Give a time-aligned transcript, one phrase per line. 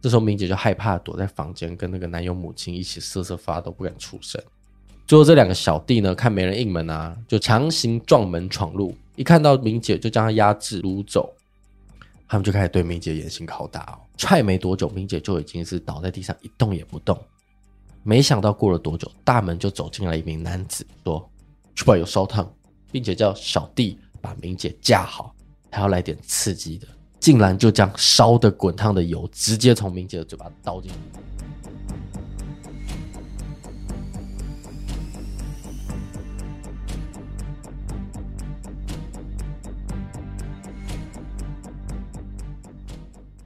[0.00, 4.42] 这时候，明姐就害怕，躲在房间，跟那个男友母亲一起瑟瑟发抖，不敢出声。
[5.06, 8.96] 最后，这两个小弟呢，看没人应门啊，就强行撞门闯入。
[9.14, 11.32] 一看到明姐，就将她压制掳走。
[12.26, 14.00] 他们就开始对明姐严刑拷打哦。
[14.16, 17.16] 踹没多久，明姐就已经是倒在地上，一动也不动。
[18.02, 21.30] 没想到过了多久，大门就走进来一名男子，说
[21.76, 22.52] ：“去把油烧烫，
[22.90, 25.32] 并且叫小弟把明姐架好，
[25.72, 26.86] 还要来点刺激的。”
[27.18, 30.96] 竟然就将烧的滚烫的油直接从明姐的嘴巴倒进去。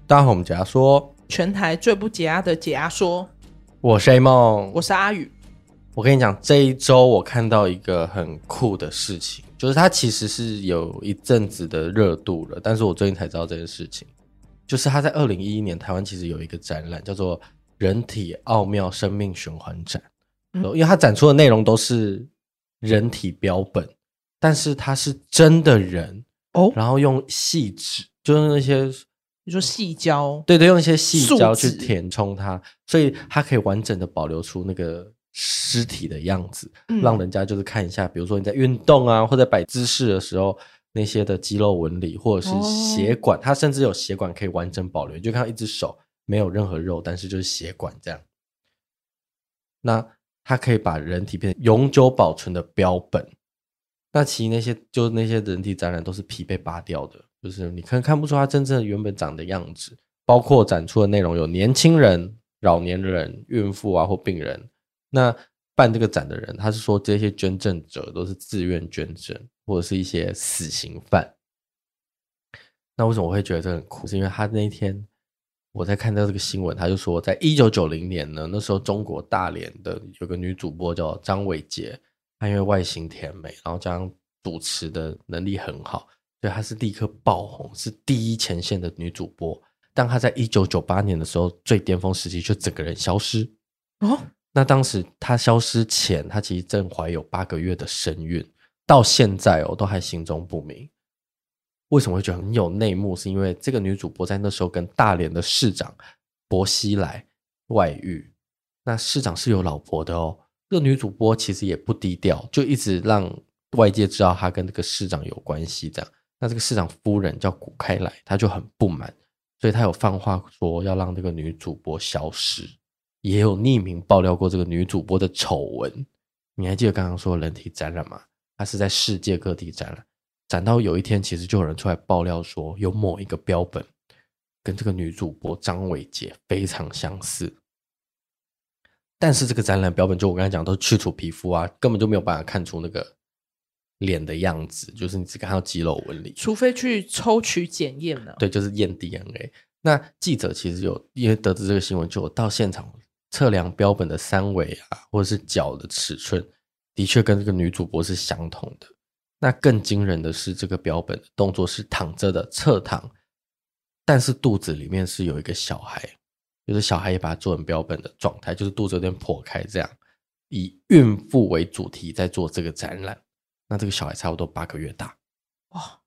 [0.07, 3.29] 大家好，我们解压说，全台最不解压的解压说，
[3.83, 5.31] 我是 A 梦，我是阿宇。
[5.95, 9.45] 我跟你讲，这一周我看到一个很酷的事情。
[9.59, 14.07] 就是它其实是有一阵子的热度了，但是我最近才知道这件事情。
[14.67, 17.41] 就是它在二零一一年台湾其实有一个展览，叫做
[17.79, 20.03] “人体奥妙生命循环展”。
[20.55, 22.27] 嗯，因为它展出的内容都是
[22.81, 23.89] 人体标本，
[24.41, 28.93] 但是它是真的人哦，然后用细纸，就是那些
[29.45, 35.13] 你说细胶，对对，用一些细胶去填充它，所以它可以完整的保留出那个。
[35.39, 40.59] 尸体的样子，让人家就是看一下，嗯、比如说你在运动啊，或者摆姿势的时候，
[40.93, 45.15] 那些的肌肉纹理或者是血管，哦、它甚至有血管可以完整保留。
[45.15, 48.19] 你就看到一只手没有任何肉，但是就是血管这样。
[49.83, 50.09] 那
[50.43, 53.31] 它可以把人体变成永久保存的标本。
[54.11, 59.95] 那其实那些就是那些人体展览都是皮被扒掉的，就是你可能看不出它真正原本长的样子。
[60.25, 64.71] 包括展出的内容有年轻人、老年人、孕妇啊或病人。
[65.17, 65.35] 那
[65.75, 71.35] 办这个展的人，他是说这些捐赠者都是自愿捐赠，或者是一些死刑犯。
[72.95, 74.07] 那为什么我会觉得这很酷？
[74.07, 75.07] 是因为他那一天
[75.73, 81.99] 我在看到这个新闻，他就说，在一九九零年呢，那时候中国大连的有个女主播叫张伟杰，
[82.39, 84.11] 她因为外形甜美，然后加上
[84.43, 86.09] 主持的能力很好，
[86.43, 89.59] 所以她是立刻爆红，是第一前线的女主播。
[89.95, 93.51] 但她在一九九八年的时候最巅峰时期，就整个人消失
[94.01, 94.19] 哦。
[94.57, 98.43] 那当时他消失前，他其实正怀有八个月的身孕，
[98.87, 100.89] 到现在哦都还行踪不明。
[101.91, 103.15] 为什么会觉得很有内幕？
[103.15, 105.95] 是因为这个女主播在那时候跟大连的市长
[106.49, 107.23] 薄熙来
[107.67, 108.33] 外遇，
[108.83, 110.39] 那市长是有老婆的哦。
[110.71, 113.31] 这个女主播其实也不低调，就一直让
[113.77, 115.91] 外界知道她跟这个市长有关系。
[115.91, 119.15] 这样，那这个市长夫人叫古开来，她就很不满，
[119.61, 122.67] 所以她有放话说要让这个女主播消失。
[123.27, 126.07] 也有匿名爆料过这个女主播的丑闻，
[126.55, 128.23] 你还记得刚刚说人体展览吗？
[128.57, 130.07] 它是在世界各地展览，
[130.47, 133.85] 展到有一天，其实就有人出来爆料说，有某一个标本
[134.63, 137.53] 跟这个女主播张伟杰非常相似，
[139.19, 143.17] 但是这个展览标本就我刚才讲，都是去除皮肤啊，根本就没有办法看出那个
[143.99, 148.37] 脸的样子，就是你只看到肌肉纹理，除非去抽取检验了。
[148.39, 149.53] 对，就是验 DNA。
[149.83, 152.89] 那记者其实有因为得知这个新闻，就到现场。
[153.31, 156.47] 测量标本的三围啊，或者是脚的尺寸，
[156.95, 158.87] 的确跟这个女主播是相同的。
[159.39, 163.11] 那更惊人的是，这个标本的动作是躺着的侧躺，
[164.05, 166.03] 但是肚子里面是有一个小孩，
[166.67, 169.91] 就是小孩也把它做成标本的状态，就是肚子有点破开这样，
[170.49, 173.21] 以孕妇为主题在做这个展览。
[173.69, 175.17] 那这个小孩差不多八个月大，
[175.71, 176.01] 哇！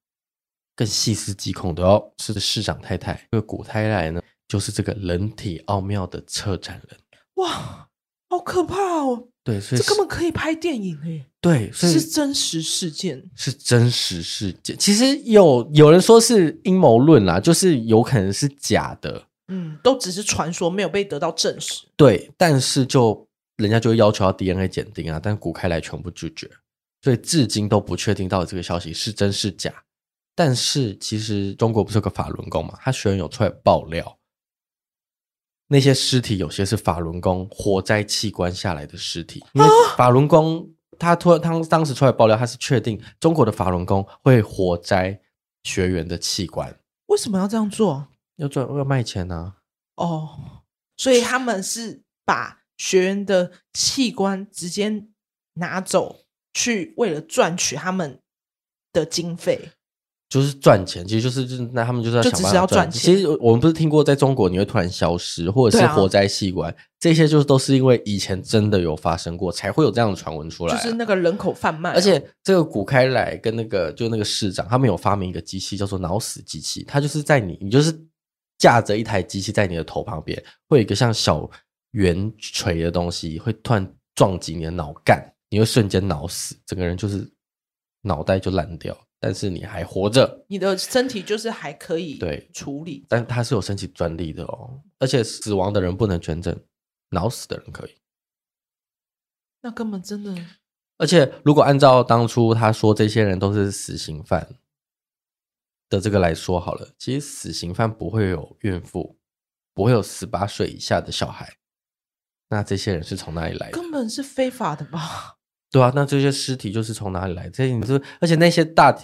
[0.76, 7.00] 更细思极恐的哦，是市长太太这个古太来呢，就是这个人体奥妙的策展人。
[7.40, 7.90] 哇，
[8.30, 9.28] 好可怕哦！
[9.44, 11.26] 对，所以这根本可以拍电影诶。
[11.42, 14.78] 对，所以是真实事件，是真实事件。
[14.78, 19.24] 其实有有人说是阴谋论啦，就是有可能是假的。
[19.48, 21.88] 嗯，都只是传说，没有被得到证实。
[21.96, 26.48] 对，但是就人家就要求要 DNA 鉴定啊，但古开来全部拒绝，
[27.02, 29.74] 所以至今都不确定到底这个消息是真是假。
[30.36, 34.19] 但是其实中国不是有个法轮功嘛，他学员有出来爆料。
[35.72, 40.68] 那些尸体有些是法轮功活摘器官下来的尸体，因为法轮功
[40.98, 45.22] 他突然他当时出来爆料，他是确定中国的法轮功会活摘
[45.64, 46.76] 学员的器官。
[47.06, 48.08] 为什么要这样做？
[48.38, 49.56] 要赚要卖钱呢？
[49.96, 50.64] 哦，
[50.98, 55.06] 所以他们是把学员的器官直接
[55.54, 56.22] 拿走，
[56.54, 58.20] 去为了赚取他们
[58.92, 59.72] 的经费。
[60.30, 63.02] 就是赚钱，其实就是就是那他们就是要想办法赚钱。
[63.02, 70.78] 其实我们不是听过在中国你会突然消失，或者是火灾器官，啊、这些就是都是因为以前真的有发生过，才会有这样的传闻出来、啊。
[70.78, 77.92] 就是那个人口贩卖、啊，而且这个古开来跟那个就那个市长，他们有发明一个机器叫做脑死机器，它就是在你你就是
[78.60, 81.50] 架着一台机器在你的头旁边，会有一个像小
[81.94, 87.28] 圆锤的东西，会突然撞击你的脑干，你会瞬间脑死，整个人就是
[88.04, 88.96] 脑袋就烂掉。
[89.20, 96.58] 但是你还活着，你的身体就是还可以对处理，但它是有申请专利的哦，而且死亡的人不能捐赠，
[97.10, 97.96] 脑死的人可以。
[99.62, 100.34] 那根本真的，
[100.98, 104.56] 而且如果按照当初他说这些人都是死刑犯
[105.90, 109.20] 的这个来说好了，其实死刑犯不会有孕妇，
[109.74, 111.58] 不会有十八岁以下的小孩，
[112.48, 113.74] 那这些人是从哪里来的？
[113.74, 115.39] 根本是非法的吧？
[115.72, 117.50] 对啊，那这些尸体就是从哪里来？
[117.50, 118.98] 这些你是，而且那些大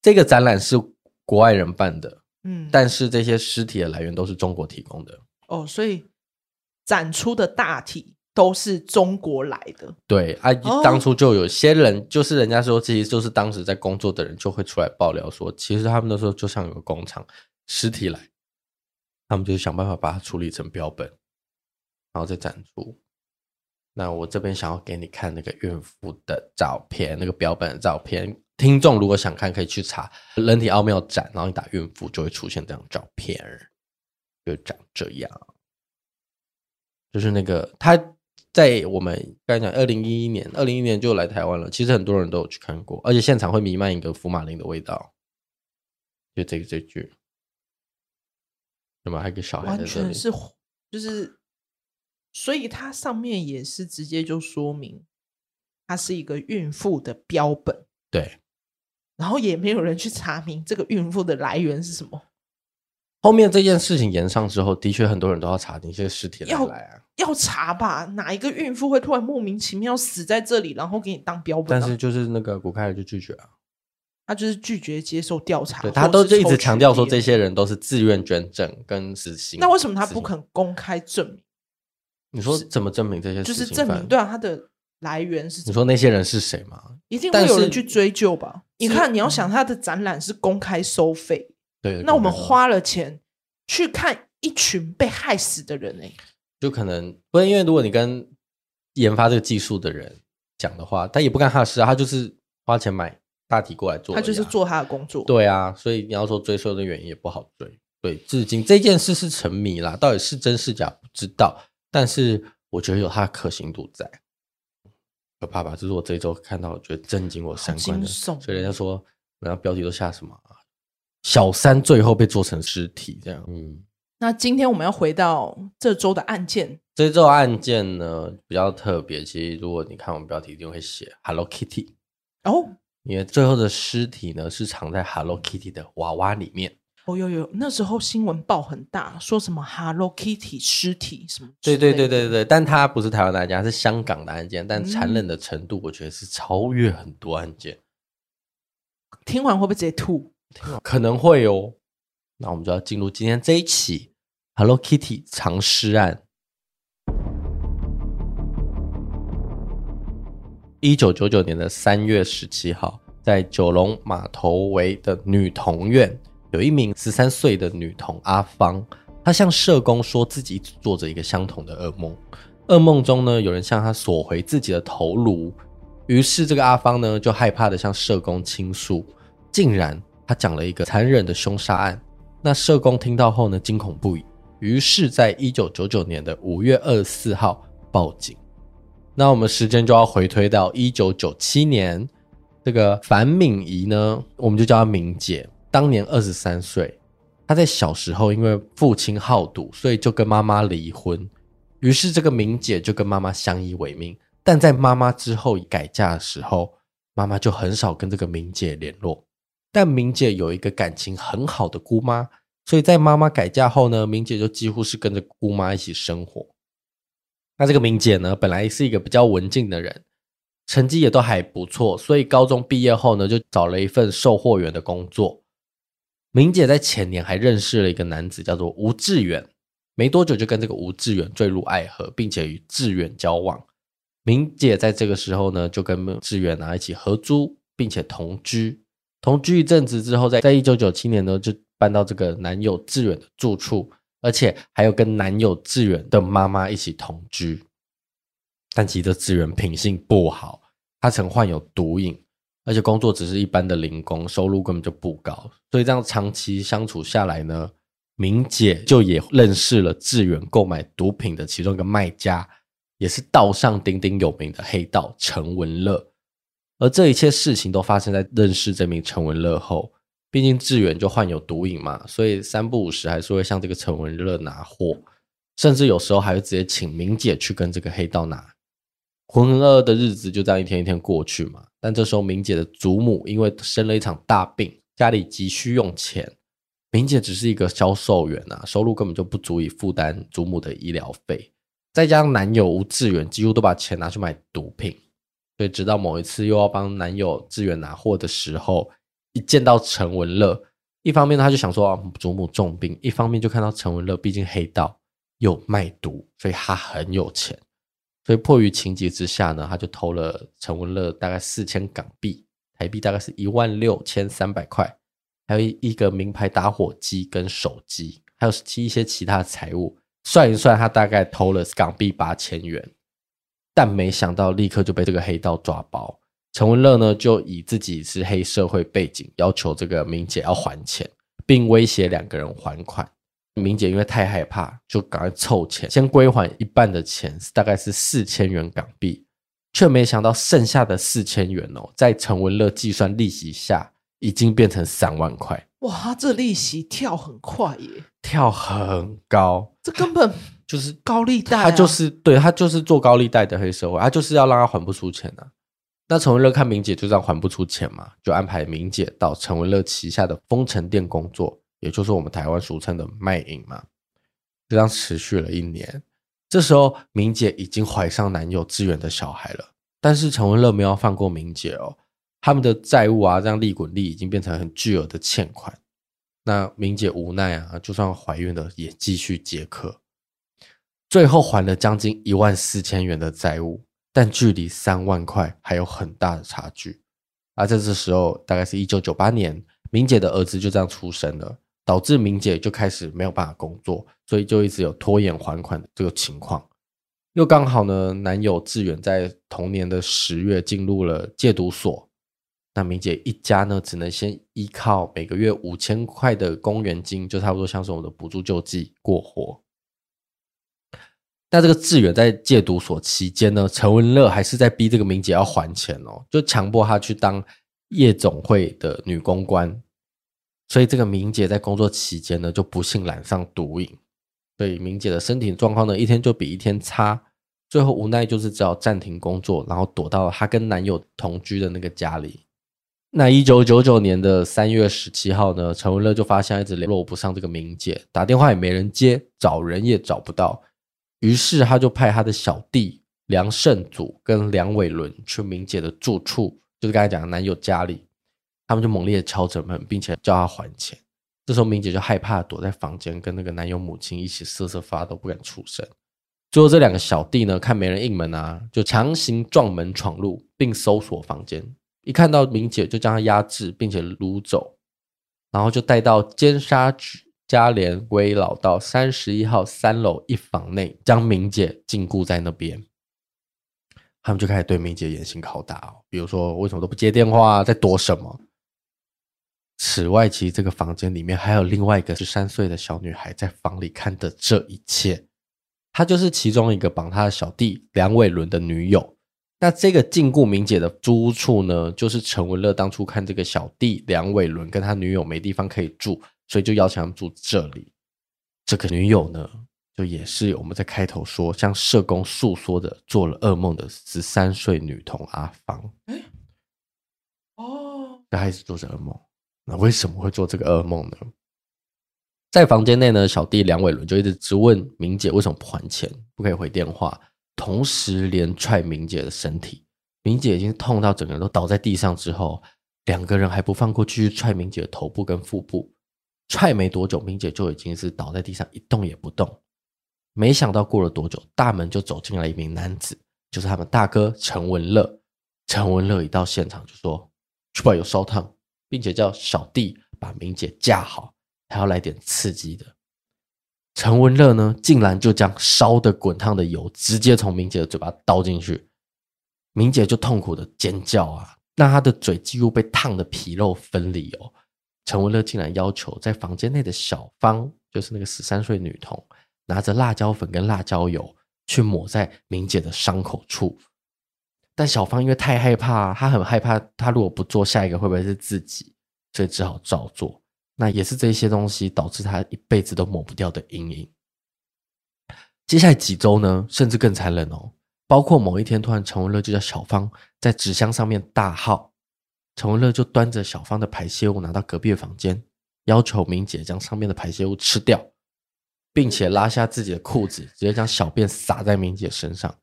[0.00, 0.76] 这个展览是
[1.24, 5.18] 国外人办的，嗯，但是这些尸体的来源都是中国提供的。
[5.48, 6.06] 哦，所以
[6.84, 9.94] 展出的大体都是中国来的。
[10.06, 17.26] 对啊，当初就有些人，就是人家说，其实就是当时在工作的人就会出来爆料说，其实他们那时候就像有个工厂，
[17.66, 18.28] 尸体来，
[19.28, 21.06] 他们就想办法把它处理成标本，
[22.12, 22.98] 然后再展出。
[23.98, 28.38] 那我这边想要给你看那个孕妇的照片，那个标本的照片。
[28.58, 33.42] 听众如果想看，可以去查“人体奥妙展”，然后你打“孕妇”就会出现这张照片，
[34.44, 35.30] 就长这样。
[37.10, 37.96] 就是那个他
[38.52, 39.16] 在我们
[39.46, 41.70] 刚才讲，二零一一年，二零一一年就来台湾了。
[41.70, 45.14] 其实很多人都有去看过，而且现场会弥漫一个福马林的味道。
[46.34, 47.14] 就这个这句，
[49.04, 50.04] 有没有还有个小孩在这里？
[50.04, 50.30] 完全是
[50.90, 51.35] 就是。
[52.38, 55.02] 所以它上面也是直接就说明，
[55.86, 57.86] 它是一个孕妇的标本。
[58.10, 58.40] 对，
[59.16, 62.24] 然后也没有人去查明这个孕妇的来源是什么。
[63.22, 68.04] 后面这件事情延上之后，的确很多人都要查那些尸体来来啊，要查吧？
[68.04, 71.80] 哪一个孕妇会突然莫名其妙死在这里，然后给你当标本？
[71.80, 73.48] 但是就是那个古开尔就拒绝啊，
[74.26, 75.80] 他就是拒绝接受调查。
[75.80, 79.58] 对，他都就一直强调说这些人都是自愿捐赠跟死刑。
[79.58, 81.42] 那为什么他不肯公开证明？
[82.36, 83.42] 你说怎么证明这些？
[83.42, 84.68] 就是证明对啊，它的
[85.00, 85.62] 来源是？
[85.64, 86.98] 你说那些人是谁吗？
[87.08, 88.64] 一定会有人去追究吧？
[88.76, 93.20] 你看，你要想他的展览是公开收费，对，那我们花了钱
[93.66, 96.12] 去看一群被害死的人，哎，
[96.60, 98.28] 就可能不是因为如果你跟
[98.94, 100.20] 研发这个技术的人
[100.58, 102.36] 讲的话，他也不干他的事啊，他就是
[102.66, 103.18] 花钱买
[103.48, 111.56] 大体过来做，他就是做他的工作，对啊，所以你要说追溯的原因也不好追，对，至今这件事是沉迷啦，到底是真是假不知道。
[111.96, 114.04] 但是我觉得有它的可行度在，
[115.40, 115.70] 可怕吧？
[115.74, 118.06] 这是我这一周看到，我觉得震惊我三观的。
[118.06, 119.02] 所以人家说，
[119.40, 120.34] 人家标题都下什么？
[120.42, 120.60] 啊
[121.22, 123.42] 小三最后被做成尸体，这样。
[123.48, 123.82] 嗯。
[124.18, 126.78] 那今天我们要回到这周的案件。
[126.94, 131.94] 这周案件呢比较特别，其实如果你看我们标题，一定会写 Hello Kitty。
[132.44, 136.76] 哦，因为最后的尸体呢是藏在 Hello Kitty 的娃娃里面。
[137.06, 141.48] 哦，有有，那时候新闻报很大，说什么 Hello Kitty 尸体什么？
[141.62, 147.74] 对对对对对，但它不是台湾的案件，是香港的案件，但残忍的程度，我觉得是超越很多案件。
[147.74, 147.80] 嗯、
[149.24, 150.32] 听完会不会直接吐？
[150.82, 151.74] 可能会哦。
[152.38, 154.12] 那我们就要进入今天这一起
[154.56, 156.24] Hello Kitty 藏尸案。
[160.80, 166.20] 一九九九年的三月十七号，在九龙码头围的女童院。
[166.56, 168.82] 有一名十三岁的女童阿芳，
[169.22, 172.16] 她向社工说自己一直做着一个相同的噩梦，
[172.68, 175.52] 噩梦中呢，有人向她索回自己的头颅，
[176.06, 179.04] 于是这个阿芳呢就害怕的向社工倾诉，
[179.52, 182.00] 竟然她讲了一个残忍的凶杀案，
[182.40, 184.24] 那社工听到后呢惊恐不已，
[184.60, 188.34] 于是在一九九九年的五月二十四号报警，
[189.14, 192.08] 那我们时间就要回推到一九九七年，
[192.64, 195.46] 这个樊敏仪呢，我们就叫她敏姐。
[195.76, 196.98] 当年二十三岁，
[197.46, 201.28] 他在小时候因为父亲好赌，所以就跟妈妈离婚。
[201.80, 204.16] 于是这个明姐就跟妈妈相依为命。
[204.42, 206.72] 但在妈妈之后改嫁的时候，
[207.12, 209.22] 妈妈就很少跟这个明姐联络。
[209.70, 212.26] 但明姐有一个感情很好的姑妈，
[212.64, 216.46] 所以在妈妈改嫁后呢，明姐就几乎是跟着姑妈一起生活。
[217.58, 220.04] 那这个明姐呢，本来是一个比较文静的人，
[220.66, 225.42] 成绩也都还不错，所以高中毕业后呢，就找了一份售货员的工作。
[226.36, 229.48] 明姐在前年还认识了一个男子，叫做吴志远，
[229.94, 233.64] 没多久就跟这个吴志远坠入爱河，并且与志远交往。
[234.22, 238.82] 明姐在这个时候呢，就跟志远啊一起合租，并且同居。
[239.22, 243.90] 同居一阵子之后，在在一九九七年呢，就搬到这个男友志远的住处，
[244.20, 247.64] 而且还有跟男友志远的妈妈一起同居。
[248.74, 250.60] 但其实志远品性不好，
[251.00, 252.22] 他曾患有毒瘾，
[252.66, 255.50] 而且工作只是一般的零工，收入根本就不高。
[255.70, 257.70] 所以这样长期相处下来呢，
[258.16, 262.46] 明姐就也认识了志远购买毒品的其中一个卖家，
[262.98, 266.12] 也是道上鼎鼎有名的黑道陈文乐。
[266.78, 269.92] 而这一切事情都发生在认识这名陈文乐后，
[270.30, 274.98] 毕竟志远就患有毒瘾嘛，所以三不五时还是会向这个陈文乐拿货，
[275.56, 278.52] 甚至有时候还会直接请明姐去跟这个黑道拿。
[279.28, 281.65] 浑浑噩噩的日子就这样一天一天过去嘛。
[281.80, 286.36] 但这时候明姐的祖母因为生了一场大病，家里急需用钱，
[286.90, 291.52] 明姐只是一个销售员啊，收入根本就不足以负担祖母的医疗费，
[291.92, 294.96] 再加上男友吴志远几乎都把钱拿去买毒品。
[295.58, 298.90] 所以，直到某一次又要帮男友志远拿货的时候，
[299.32, 300.62] 一见到陈文乐，
[301.02, 305.00] 一方面他就想说啊，祖母重病，一方面就看到陈文乐毕竟黑道
[305.38, 307.58] 又卖毒，所以他很有钱。
[308.26, 312.44] 所以迫于情急之下呢，他就偷了陈文乐大概四千港币，
[312.76, 314.98] 台币大概是一万六千三百块，
[315.46, 322.90] 还有一个名牌打火机跟手机，还有一些其他财物，算一算，他大概偷了港币八千元。
[323.72, 326.18] 但没想到，立刻就被这个黑道抓包。
[326.52, 331.08] 陈文乐呢，就以自己是黑社会背景，要求这个明姐要还钱，
[331.46, 333.08] 并威胁两个人还款。
[333.60, 339.24] 明姐因为太害怕，就赶快凑钱，先归还一半的钱，大概是四千元港币，
[339.72, 345.66] 却没想到剩下的四千元哦，在陈文乐计算利息下，已经变成三万块。
[345.80, 350.32] 哇，这利息跳很快耶，跳很高，这根本。
[350.66, 355.46] 就是高利贷、啊，他就是对他就是做高利贷的黑社会，他就是要让他还不出钱啊。
[356.08, 363.82] 那陈文乐看明姐就这样还不出钱嘛，就安排明姐到陈文乐旗下的丰城店工作，也就是我们台湾俗称的卖淫嘛。
[364.68, 366.02] 这样持续了一年，
[366.48, 371.96] 这时候明姐已经怀上男友志远的小孩了，但是陈文乐没有放过明姐哦，
[372.40, 375.76] 他们的债务啊，这样利滚利，已经变成很巨额的欠款。
[376.44, 380.00] 那明姐无奈啊，就算怀孕了，也继续接客。
[381.08, 387.00] 最后还了将近一万四千元的债务，但距离三万块还有很大的差距。
[387.54, 396.68] 而在这时候，大概是一九九八年，明姐的儿子就这样出生了，导致明姐就开始没有办法工作，所以就一直有拖延还款的这个情况。
[397.34, 402.08] 又刚好呢，男友志远在同年的十月进入了戒毒所，
[402.74, 409.62] 那明姐一家呢，只能先依靠每个月五千块的公园金，就差不多像是我们的补助救济过活。
[411.50, 417.44] 那这个志远在戒毒所期间呢，陈文乐还是在逼这个明姐要还钱哦，就强迫她去当
[417.90, 419.80] 夜总会的女公关。
[420.68, 423.88] 所以这个明姐在工作期间呢，就不幸染上毒瘾，
[424.58, 427.22] 所以明姐的身体状况呢，一天就比一天差。
[427.68, 432.40] 最后无奈就是只好暂停工作，然后躲到她跟男友同居的那个家里。
[433.10, 440.62] 那一九九九年的三月十七号呢，陈文乐就发现一直联络不上这个明姐，打电话也没人接，找人也找不到。
[441.20, 448.05] 于是他就派他的小弟梁胜祖跟梁伟伦去明姐的住处，就是刚才讲的男友家里，
[448.66, 450.98] 他们就猛烈的敲着门，并且叫他还钱。
[451.44, 455.86] 这时候明姐就害怕，躲在房间跟那个男友母亲一起瑟瑟发抖，不敢出声。
[456.50, 461.64] 最后这两个小弟呢，看没人应门啊，就强行撞门闯入，并搜索房间。
[462.02, 464.76] 一看到明姐，就将她压制，并且掳走，
[465.52, 467.26] 然后就带到尖沙咀。
[467.48, 472.84] 嘉联威老道三十一号三楼一房内，将明姐禁锢在那边。
[474.20, 478.40] 他们就开始对明姐严刑拷打哦，比如说为什么都不接电话，在躲什么？
[479.78, 485.26] 此外，其实这个房间里面还有另外一个十三岁的小女孩在房里看的这一切。
[485.92, 489.16] 她就是其中一个绑她的小弟梁伟伦的女友。
[489.60, 496.20] 那这个禁锢明姐的租屋处呢，就是陈文乐当初看这个小弟梁伟伦跟他女友没地方可以住。
[496.48, 497.92] 所以就邀请他们住这里。
[498.66, 499.50] 这个女友呢，
[499.96, 505.92] 就也是我们在开头说向社工诉说的做了噩梦的十三岁女童阿芳。
[506.04, 506.22] 哎，
[507.56, 509.18] 哦，她还是做着噩梦。
[509.66, 511.16] 那为什么会做这个噩梦呢？
[512.52, 517.20] 在房间内呢，小弟梁伟伦就一直质问明姐为什么不还钱，不可以回电话，
[517.56, 519.84] 同时连踹明姐的身体。
[520.22, 522.62] 明姐已经痛到整个人都倒在地上之后，
[523.04, 525.92] 两个人还不放过，继续踹明姐的头部跟腹部。
[526.48, 529.62] 踹没多久，明姐就已经是倒在地上一动也不动。
[530.32, 533.18] 没想到过了多久，大门就走进来一名男子，
[533.50, 535.20] 就是他们大哥陈文乐。
[535.66, 537.30] 陈文乐一到现场就说
[537.74, 538.48] ：“去吧，有烧烫。”
[538.88, 541.34] 并且叫小弟把明姐架好，
[541.68, 542.96] 还要来点刺激的。
[543.94, 548.88] 陈文乐呢，竟然就将烧得滚烫的油直接从明姐的嘴巴倒进去，
[549.72, 554.52] 明姐就痛苦的尖叫啊，那她的嘴几乎被烫的皮肉分离哦。
[555.06, 559.26] 陈文乐竟然要求在房间内的小芳，就是那个十三岁女童，
[559.64, 561.34] 拿着辣椒粉跟辣椒油
[561.66, 563.78] 去抹在明姐的伤口处。
[564.76, 568.94] 但小芳因为太害怕，她很害怕，她如果不做，下一个会不会是自己？
[569.32, 570.40] 所以只好照做。
[570.76, 574.12] 那也是这些东西导致她一辈子都抹不掉的阴影。
[575.66, 577.72] 接下来几周呢，甚至更残忍哦。
[578.06, 580.08] 包括某一天，突然陈文乐就叫小芳
[580.40, 581.92] 在纸箱上面大号，
[582.54, 585.42] 陈文乐就端着小芳的排泄物拿到隔壁的房间，
[585.86, 588.00] 要求明姐将上面的排泄物吃掉，
[588.92, 592.54] 并且拉下自己的裤子，直接将小便洒在明姐身上。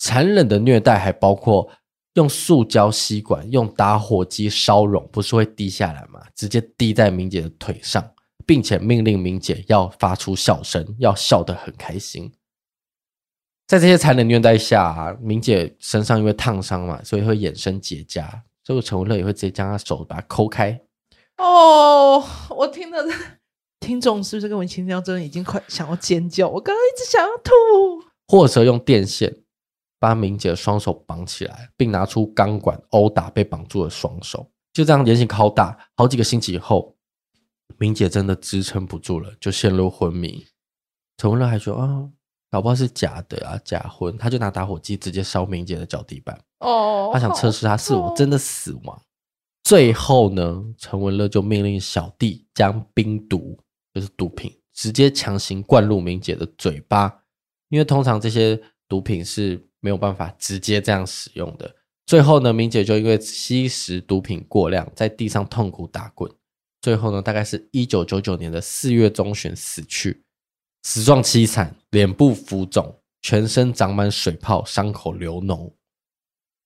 [0.00, 1.70] 残忍的虐待还包括
[2.14, 6.20] 用塑胶吸管、用打火机烧熔，不是会滴下来吗？
[6.34, 8.12] 直接滴在明姐的腿上，
[8.46, 12.32] 并且命令明姐要发出笑声，要笑得很开心。
[13.68, 18.26] 在这些残忍虐待下啊，明姐身上因为烫伤嘛，所以会衍生结痂，
[18.64, 20.80] 所以陈文乐也会直接将她手把它抠开。
[21.36, 23.06] 哦，我听的
[23.78, 26.48] 听众是不是跟我听到真的已经快想要尖叫？
[26.48, 27.52] 我刚刚一直想要吐，
[28.26, 29.36] 或者用电线。
[30.00, 36.96] 把明姐的双手绑起来，并拿出钢管殴打被绑住的双手，就这样连续拷打好几个星期以后，
[37.76, 40.46] 明姐真的支撑不住了，就陷入昏迷。
[41.18, 42.08] 陈文乐还说：“啊，
[42.50, 46.42] 搞不好是假的啊，假昏。”他就拿打火机直接烧明姐的脚底板。
[46.60, 49.02] 哦，他想测试她是否真的死亡。
[49.62, 53.58] 最后呢，陈文乐就命令小弟将冰毒，
[53.92, 57.22] 就是毒品，直接强行灌入明姐的嘴巴，
[57.68, 59.62] 因为通常这些毒品是。
[59.80, 61.76] 没有办法直接这样使用的。
[62.06, 66.30] 最后呢，明姐就因为吸食毒品过量，在地上痛苦打滚。
[66.82, 70.24] 最后呢，大概是一九九九年的四月中旬死去，
[70.82, 75.72] 死状凄惨，脸部浮肿，全身长满水泡，伤口流脓。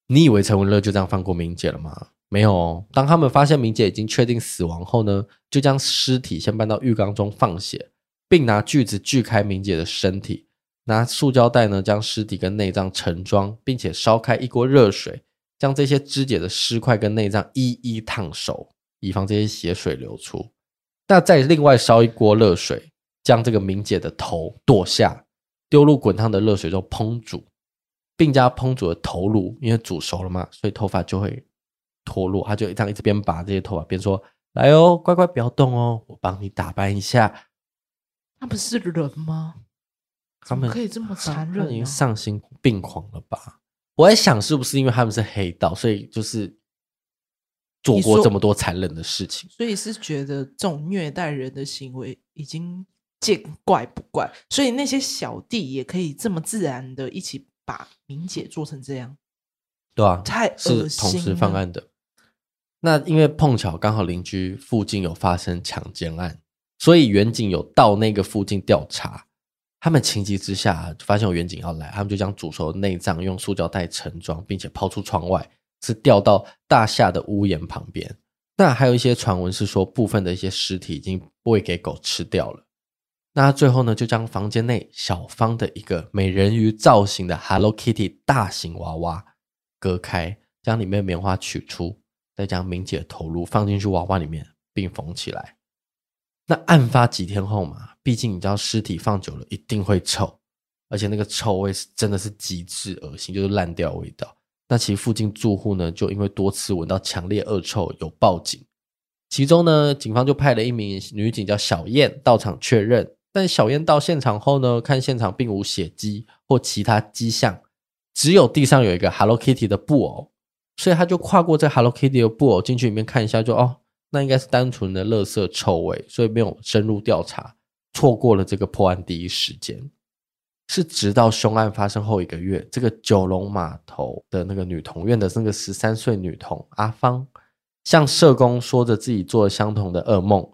[0.07, 2.09] 你以为陈文乐就这样放过明姐了吗？
[2.29, 2.87] 没有哦。
[2.93, 7.91] 当他们发现明姐已经确定死亡后呢，就将尸体先搬到浴缸中放血，
[8.29, 10.47] 并拿锯子锯开明姐的身体。
[10.85, 15.23] 拿塑胶袋呢，将尸体跟内脏盛装，并且烧开一锅热水，
[15.59, 18.69] 将这些肢解的尸块跟内脏一一烫熟，
[19.01, 20.53] 以防这些血水流出。
[21.09, 22.93] 那再另外烧一锅热水，
[23.23, 25.25] 将这个明姐的头剁下，
[25.71, 27.45] 丢入滚烫的热水中烹煮，
[28.17, 31.47] 并加烹煮的头颅，因为煮熟了嘛，所以头发就会
[32.05, 32.47] 脱落。
[32.47, 37.49] 他就这样一直边拔这些头发边说：“来哦，乖乖不要动哦，我帮你打扮一下。”
[38.41, 39.55] 那不是人吗？
[40.47, 43.61] 他们可以这么残忍，已经丧心病狂了吧？
[43.97, 46.59] 我在想，是不是因为他们是黑道，所以就是
[47.83, 49.49] 做过这么多残忍的事情？
[49.51, 52.85] 所以是觉得这种虐待人的行为已经
[53.21, 59.17] 见怪不怪，所以那些小弟也可以这么自然的一起把明姐做成这样，
[59.95, 61.89] 对啊，太是同时犯案的。
[62.81, 66.43] 那因为碰巧刚好邻居附近有发生强奸案，
[66.79, 69.27] 所以远景有到那个附近调查。
[69.85, 75.47] 他们情急之下发现有远景要来，他们就将煮熟的内脏用塑胶袋盛装，并且抛出窗外，
[75.83, 78.17] 是掉到大厦的屋檐旁边。
[78.57, 82.65] 那还有一些传闻是说，部分的一些尸体已经喂给狗吃掉了。
[83.35, 89.23] 那最后呢，就将房间内小芳的一个美人鱼造型的 Hello Kitty 大型娃娃
[89.79, 92.01] 割开，将里面棉花取出，
[92.35, 95.59] 再将明姐的头颅放进去娃娃里面，并缝起来。
[96.47, 100.39] 那案发几天后嘛，毕竟你知道尸体放久了一定会臭，
[100.89, 104.37] 而且那个臭味是真的是极致恶心，就是烂掉味道。
[104.69, 108.63] 那其实附近住户呢，就因为多次闻到强烈恶臭，有报警。
[109.31, 113.15] 其中呢，警方就派了一名女警叫小燕到场确认。
[113.33, 117.61] 但小燕到现场后呢，看现场并无血迹或其他迹象，
[118.15, 120.31] 只有地上有一个 Hello Kitty 的布偶，
[120.77, 123.79] 所以他就跨过这 Hello Kitty 的布偶进去里面看一下，就哦。
[124.15, 127.57] 那应该是单纯的垃圾臭味，所以没有深入调查，
[127.93, 129.91] 错过了这个破案第一时间。
[130.69, 137.27] 是直到凶案发生后一个月，这个九龙码头的那个女童院的那个十三岁女童阿芳，
[137.83, 140.49] 向社工说着自己做了相同的噩梦，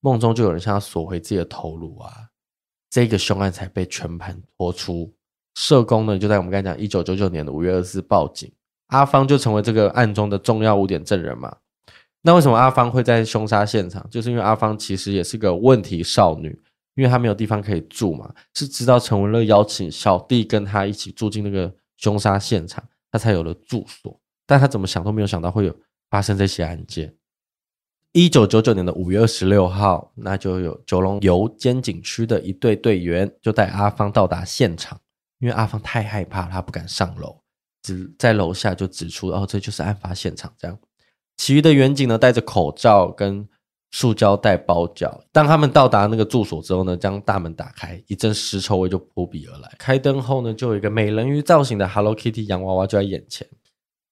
[0.00, 2.12] 梦中就有人向她索回自己的头颅啊，
[2.90, 5.12] 这个凶案才被全盘托出。
[5.54, 8.52] 社工呢，就在我们刚才讲一九九九年的五月二十四报警，
[8.88, 11.56] 阿芳就成为这个案中的重要污点证人嘛。
[12.28, 14.06] 那为什么阿芳会在凶杀现场？
[14.10, 16.50] 就是因为阿芳其实也是个问题少女，
[16.94, 18.30] 因为她没有地方可以住嘛。
[18.52, 24.20] 是直到陈文乐邀请小弟跟她一起住进那个凶杀现场，她才有了住所。
[24.46, 25.74] 但她怎么想都没有想到会有
[26.10, 27.14] 发生这些案件。
[28.12, 35.00] 一九九九年的五月二十六号，那就有九龙油尖警区的一队队员就带阿芳到达现场，
[35.38, 37.40] 因为阿芳太害怕，他不敢上楼，
[37.82, 40.52] 只在楼下就指出哦，这就是案发现场。
[40.58, 40.78] 这样，
[41.38, 43.48] 其余的员警呢，戴着口罩跟
[43.90, 45.24] 塑胶袋包脚。
[45.32, 49.74] 当他们到达那个住所之后呢，将大门打开，一阵尸臭味就扑鼻而来。
[49.78, 53.48] 开灯后呢，就有一个美人鱼造型的 Hello Kitty 洋娃娃就在眼前。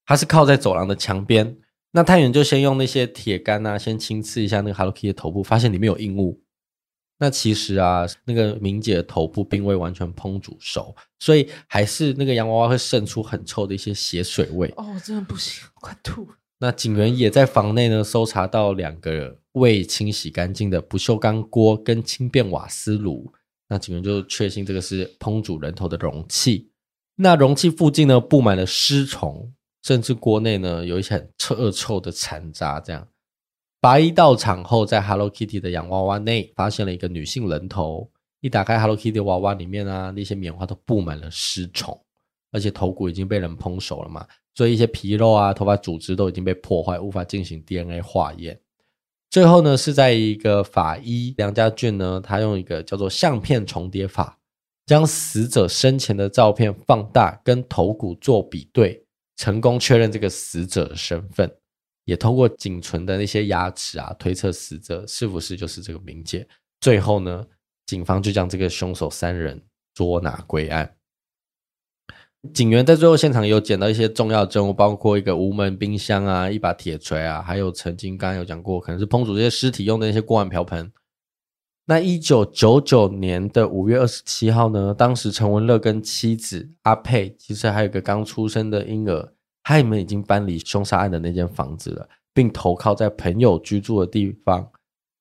[0.06, 1.58] 它是靠在走廊的墙边。
[1.90, 6.40] 那探员就先用那些铁杆啊，先轻刺一下那个 Hello Kitty 的头部，发现里面有硬物。
[7.18, 14.72] 那其实啊，那个明姐的头部并未完全烹煮熟，所以还是那个洋娃娃会渗出很臭的一些血水味。
[14.76, 16.28] 哦，真的不行，快吐。
[16.58, 23.30] 那警员也在房内呢，搜查到两个未清洗干净的不锈钢锅跟轻便瓦斯炉。
[23.68, 26.70] 那警员就确信这个是烹煮人头的容器。
[27.16, 32.80] 那容器附近呢，布满了尸虫，甚至锅内呢有一些很臭恶臭的残渣。
[32.80, 33.06] 这样，
[33.80, 38.10] 法医到场后，在 Hello Kitty 的洋娃娃内发现了一个女性人头。
[38.40, 41.98] 一打开 Hello Kitty 娃娃里面啊，那些棉花都布满了尸虫，
[42.52, 44.26] 而且头骨已经被人烹熟了嘛。
[44.56, 48.58] 所以一些皮肉啊、头发组织都已经被破坏，无法进行 DNA 化验。
[49.28, 54.38] 最后呢，是在一个法医梁家俊呢，他用一个叫做相片重叠法，
[54.86, 59.04] 将死者生前的照片放大，跟头骨做比对，
[59.36, 61.54] 成功确认这个死者的身份，
[62.06, 66.48] 也通过仅存的那些牙齿啊，推测死者是不是就是这个明姐。
[66.80, 67.46] 最后呢，
[67.84, 70.95] 警方就将这个凶手三人捉拿归案。
[72.52, 80.92] 警员在最后现场有捡到一些重要证物，包括一个无门冰箱啊，一把铁锤啊，还有曾经刚刚有讲过，可能是烹煮这些尸体用的那些锅碗瓢盆。
[81.87, 89.32] 那一九九九年的五月二十七号呢，当时陈文乐跟妻子阿佩，其实还有个刚出生的婴儿，
[89.62, 94.68] 他们已经搬离凶杀案的那间房子了，并投靠在朋友居住的地方，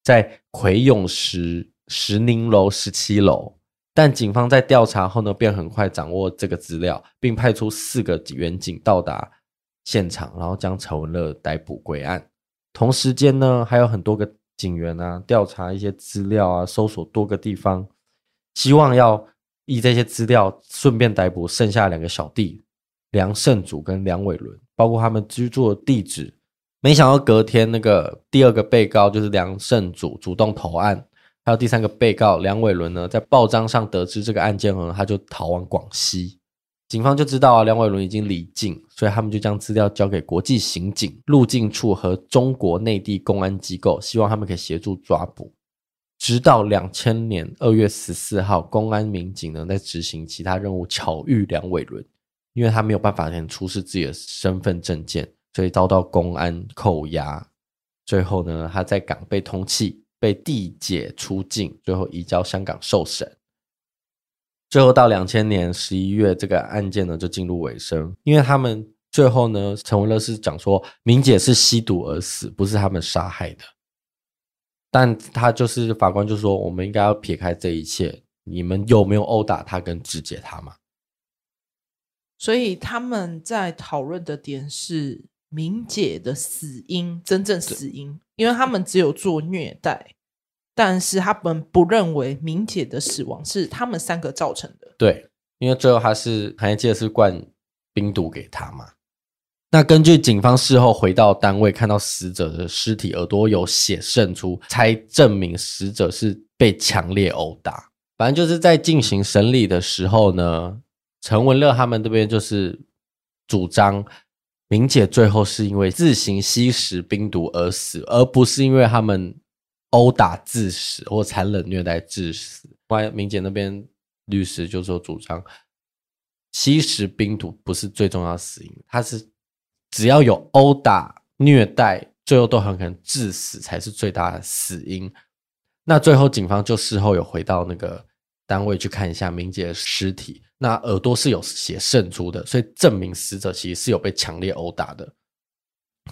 [0.03, 3.53] 在葵涌石石宁楼十七楼。
[3.95, 9.31] 但警方在调查后呢，便很快掌握这个资料，并派出四个员警到达
[9.85, 12.29] 现场，然后将陈文乐逮捕归案。
[12.73, 17.87] 同时间呢，还有很多个警员啊，调查一些资料啊，搜索多个地方，
[18.55, 19.25] 希望要
[19.63, 22.61] 以这些资料顺便逮捕剩下两个小弟
[23.11, 26.33] 梁胜祖跟梁伟伦，包括他们居住的地址。
[26.81, 31.07] 没想到隔天，那个第二个被告就是梁胜祖主动投案。
[31.45, 36.39] 还有第三个被告梁伟伦呢，在报章上得知这个案件后，他就逃往广西。
[36.87, 45.53] 警方就知道啊，梁伟伦已经离境，所以他们就将资料交给国际刑警、入境处和中国内地公安机构，希望他们可以协助抓捕。
[46.17, 52.03] 直到两千年二月十四号，公安民警呢在执行其他任务，巧遇梁伟伦，
[52.53, 57.45] 因为他没有办法出示自己的身份证件，所以遭到公安扣押。
[58.03, 59.95] 最后呢，他在港被通缉。
[60.19, 63.37] 被递解出境，最后移交香港受审。
[64.69, 68.15] 最后到两千年十一月，这个案件呢就进入尾声。
[68.23, 73.63] 因为他们最后呢，陈文乐是讲说，明姐是吸毒而死，不是他们杀害的。
[74.91, 80.75] 但他就是法官就说，我们应该要撇开这一切，你们有没有殴打他跟肢解他吗？
[82.37, 90.15] 所以他们在讨论的点是明姐的死因，真正死因，因为他们只有做虐待。
[90.77, 94.93] 但是他们不认为明姐的死亡是他们三个造成的。
[94.97, 97.41] 对，因为最后他是还记得是灌
[97.93, 98.89] 冰毒给他嘛。
[99.71, 107.89] 那根据警方事后回到单位看到死者的尸体耳朵有血渗出，才证明死者是被强烈殴打。
[108.17, 110.81] 反正就是在进行审理的时候呢，
[111.21, 112.77] 陈文乐他们这边就是
[113.47, 114.05] 主张
[114.67, 119.35] 明姐最后是因为自行吸食冰毒而死，而不是因为他们。
[119.91, 122.67] 殴打致死或残忍虐待致死。
[122.89, 123.87] 外明姐那边
[124.25, 125.41] 律师就说主张
[126.51, 129.25] 吸食冰毒不是最重要的死因，他是
[129.91, 135.09] 只要有殴打虐待，最后都很可能致死才是最大的死因。
[135.85, 138.05] 那最后警方就事后有回到那个
[138.47, 145.13] 单位去看一下明姐的尸体，那耳朵是有血渗出的，所以证明死者其实是有被强烈殴打的。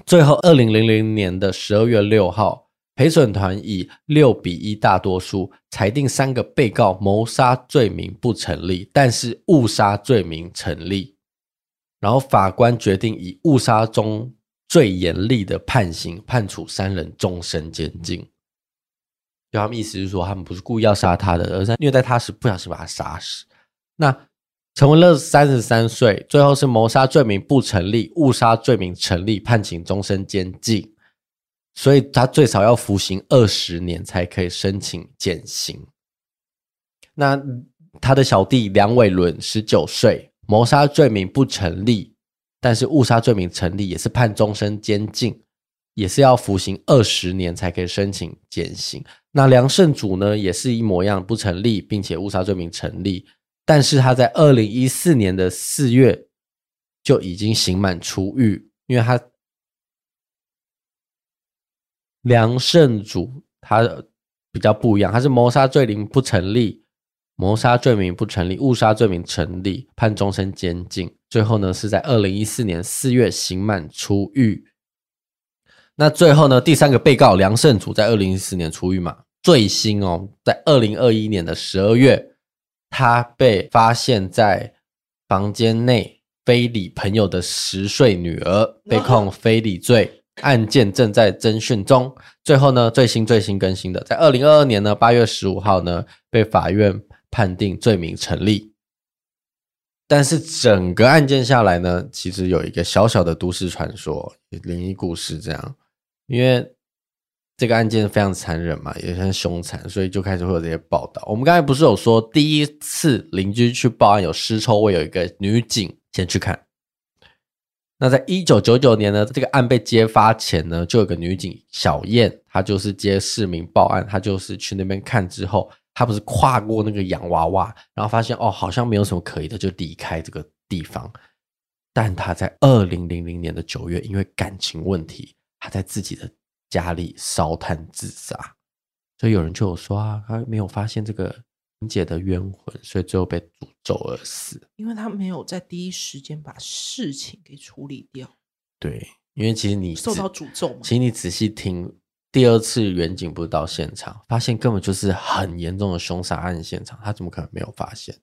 [0.06, 2.62] 最后，二零零零年的十二月六号。
[2.96, 11.18] 陪审团以六比一大多数裁定三个被告谋杀罪名不成立，但是误杀罪名成立。
[12.00, 14.32] 然后法官决定以误杀中
[14.68, 18.24] 最严厉的判刑，判处三人终身监禁。
[19.54, 23.46] 就他们意思是说，他们不是故意要杀他的，而在虐待他时不小心把他杀死。
[23.96, 24.28] 那
[24.74, 30.92] 陈文乐三十三岁，最后是谋杀罪名不成立，误杀罪名成立，判刑终身监禁。
[31.76, 35.80] 所以他最少要服刑二十年才可以申请减刑。
[37.14, 37.40] 那
[38.02, 42.16] 他的小弟梁伟伦十九岁，谋杀罪名不成立，
[42.60, 45.40] 但是误杀罪名成立，也是判终身监禁，
[45.94, 49.04] 也是要服刑二十年才可以申请减刑。
[49.34, 53.26] 那梁胜祖呢，也是一模一样不成立，并且误杀罪名成立，
[53.66, 56.28] 但是他在二零一四年的四月
[57.04, 59.22] 就已经刑满出狱，因为他。
[62.22, 63.84] 梁胜祖他
[64.50, 66.86] 比较不一样，他是谋杀罪名不成立，
[67.36, 71.14] 谋杀罪名不成立，误杀罪名成立，判终身监禁。
[71.30, 74.64] 最后呢，是在二零一四年四月刑满出狱。
[75.96, 79.18] 那最后呢，第三个被告梁胜祖在二零一四年出狱嘛？
[79.42, 82.36] 最新哦，在二零二一年的十二月，
[82.90, 84.74] 他被发现在
[85.28, 90.20] 房间内非礼朋友的十岁女儿，被控非礼罪。
[90.42, 92.12] 案件正在侦讯中，
[92.44, 98.74] 最后呢，最新最新更新的，在二零二二年呢八月十五号呢，被法院判定罪名成立。
[100.08, 105.76] 但是整个案件下来呢，其实有一个小小的都市传说、灵异故事这样，
[106.28, 106.66] 因为
[107.58, 111.24] 这个案件非常残忍嘛，也很凶残，所以就开始会有这些报道。
[111.28, 116.60] 我们刚才不是有说，第一次邻居去报案有尸臭味，有一个女警先去看。
[118.00, 131.10] 那在一九九九年呢，这个案被揭发前呢，就有个女警小燕，她就是接市民报案，她就是去那边看之后，她不是跨过那个洋娃娃，然后发现哦，好像没有什么可疑的，就离开这个地方。
[131.94, 135.34] 但她在二零零零年的九月，因为感情问题，
[135.64, 136.30] 她在自己的
[136.70, 138.56] 家里烧炭自杀。
[139.18, 141.44] 所以有人就有说啊，他没有发现这个。
[141.90, 144.70] 姐的冤魂，所以最后被诅咒而死。
[144.78, 148.38] 因为他没有在第一时间把事情给处理掉。
[148.80, 150.80] 对，因为其实你受到诅咒嘛。
[150.82, 151.94] 其实你仔细听，
[152.32, 158.18] 第二次远景不是到现场，发现根本就是很严重的凶杀案现场，他怎么可能没有发现？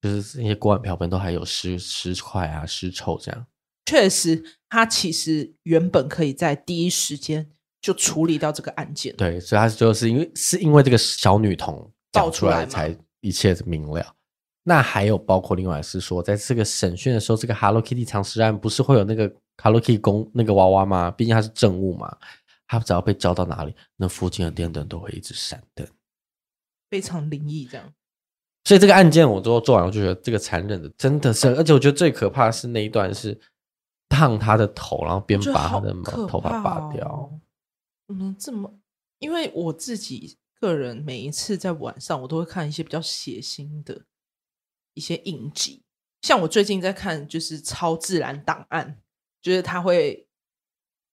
[0.00, 3.46] 就是那些锅碗瓢盆都还有尸尸块啊、尸臭这样。
[3.86, 7.48] 确实，他其实原本可以在第一时间
[7.80, 9.16] 就处理掉这个案件。
[9.16, 11.90] 对，所以他就是因为是因为这个小女童。
[12.12, 14.14] 爆出来才一切明了。
[14.62, 19.30] 那还有包括另外是说，在这个审讯的时候，这个 Hello Kitty 藏尸案不是会有那个
[19.62, 21.10] Hello Kitty 公那个娃娃吗？
[21.10, 22.16] 毕竟它是证物嘛，
[22.66, 25.86] 它只要被交到哪里，那附近的电灯都会一直闪灯，
[26.88, 27.92] 非常灵异这样。
[28.64, 33.38] 所以这个案件我做做完，我就觉得这个残忍的真的是，而且我觉得最可怕的是那一段是
[34.08, 35.92] 烫他的头，然后边把他的
[36.26, 37.40] 头发拔掉。
[38.08, 38.78] 嗯，这么，
[39.18, 40.38] 因为我自己。
[40.58, 44.06] 个人每一次在晚上，我都会看一些比较血腥的
[44.94, 45.84] 一些影集，
[46.22, 48.98] 像我最近在看就是《超自然档案》，
[49.42, 50.26] 就是他会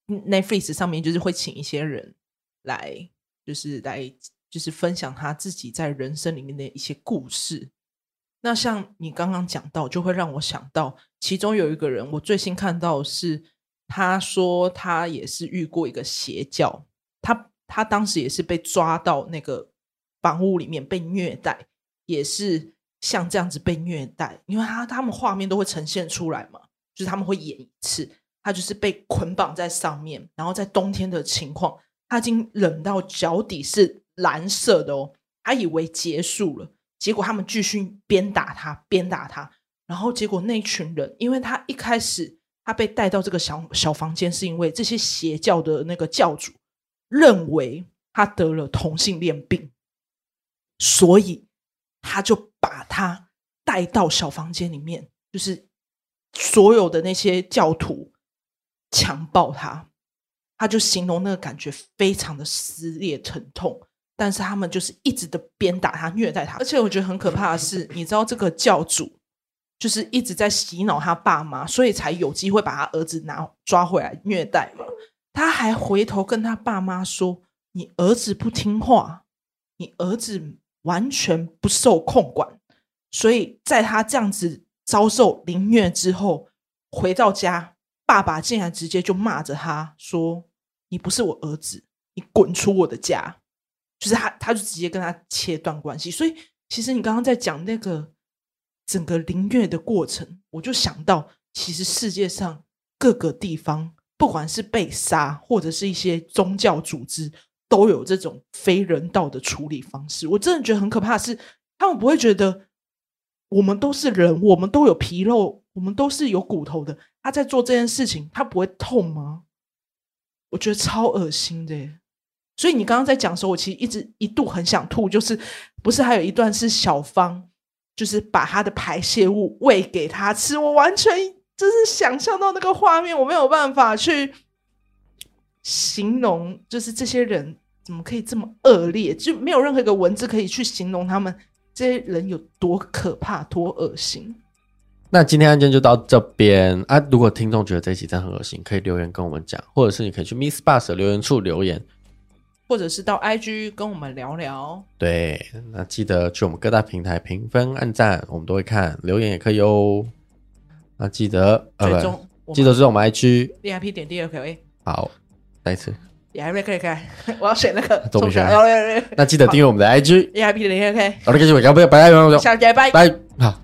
[0.08, 2.16] Netflix 上面就是会请一些人
[2.62, 3.10] 来，
[3.46, 4.16] 就是来
[4.50, 7.70] 就是分享他自己在人生里面的一些故事。
[8.44, 13.44] 那像你刚刚讲到，就会让我想到，其中有一个人，我最新看到是
[13.88, 16.86] 他说他也是遇过一个邪教，
[17.22, 17.50] 他。
[17.66, 19.68] 他当时也是被抓到那个
[20.22, 21.66] 房屋里面被虐待，
[22.06, 26.60] 也是像这样子被虐待，因为他他们画面都会呈现出来嘛，
[26.94, 28.08] 就是他们会演一次，
[28.44, 31.76] 他就是被捆绑在上面，然后在冬天的情况，
[32.08, 36.70] 他已经冷到脚底是蓝色的哦，他以为结束了，
[37.04, 39.52] 结果他们继续鞭打他，鞭打他，
[39.86, 46.54] 然后结果那群人，因为他一开始他被带到这个小小房间，是因为这些邪教的那个教主。
[47.10, 49.72] 认为他得了同性恋病，
[50.80, 51.46] 所以
[52.02, 53.30] 他就把他
[53.64, 55.68] 带到小房间里面，就是
[56.34, 58.12] 所有的那些教徒
[58.90, 59.92] 强暴他，
[60.58, 63.80] 他就形容那个感觉非常的撕裂疼痛，
[64.24, 69.12] 但是他们就是一直的鞭打他、虐待他，而且我觉得很可怕的是， 你知道这个教主
[69.78, 74.86] 就是一直在洗脑他爸妈，所以才有机会把他儿子拿抓回来虐待嘛。
[75.34, 77.42] 他还回头跟他爸妈说
[77.76, 79.26] ：“你儿子不听话，
[79.76, 82.58] 你儿子完全不受控管。”
[83.12, 86.48] 所以在他这样子遭受凌虐之后，
[86.90, 90.46] 回到家，爸爸竟然直接就骂着他说
[90.88, 91.84] ：“你不是我儿子，
[92.14, 93.40] 你滚出我的家！”
[94.04, 96.12] 就是他，他就直接跟他切断关系。
[96.12, 96.36] 所以，
[96.68, 98.12] 其实你刚刚在讲那个
[98.86, 102.64] 整个凌虐的过程，我就想到，其实世界上
[103.00, 103.96] 各个地方。
[104.16, 107.30] 不管是被杀，或者是一些宗教组织，
[107.68, 110.26] 都有这种非人道的处理方式。
[110.30, 111.38] 我真的觉得很可怕是，
[111.78, 112.68] 他们不会觉得
[113.50, 116.98] 我们都是人，我们都有皮肉，我们都是有骨头的。
[117.22, 119.44] 他在做这件事情，他不会痛吗？
[120.52, 121.76] 我觉得超恶心的。
[122.56, 125.38] 所以你刚刚在讲的时候，我其实一直一度很想吐，就是
[125.82, 127.44] 不是还有一段是小芳，
[127.96, 131.12] 就是把他的排泄物喂给他吃，我完全
[131.58, 134.34] 就是想象到那个画面，我没有办法去
[135.64, 141.34] 形容，就是这些人怎么可以这么恶劣，就没有任何一个文字可以去形容他们
[141.74, 144.36] 这些人有多可怕、多恶心。
[145.10, 147.00] 那今天案件就到这边啊！
[147.12, 151.80] 如果听众觉得这一集真的很恶心，可以留言跟我们讲，或者是你可以去 Miss Bus 的留言处留言。
[152.74, 154.84] 或者是到 IG 跟我们聊聊。
[154.98, 155.40] 对，
[155.72, 160.04] 那记得去我们各大平台评分、按赞，我们都会看，留言也可以哦。
[160.98, 162.02] 那记得呃，
[162.52, 164.58] 记得是我们 IG VIP 点第二个 A。
[164.84, 165.12] 好，
[165.64, 165.94] 再一次。
[166.34, 166.98] VIP 可以可以，
[167.40, 168.00] 我要选那个。
[168.12, 168.44] 总选。
[169.16, 171.10] 那记得订阅我们的 IG VIP 点第二个 A。
[171.26, 172.92] 好的，感谢各位，拜拜，拜拜，下期拜拜。
[172.92, 173.60] 拜，好。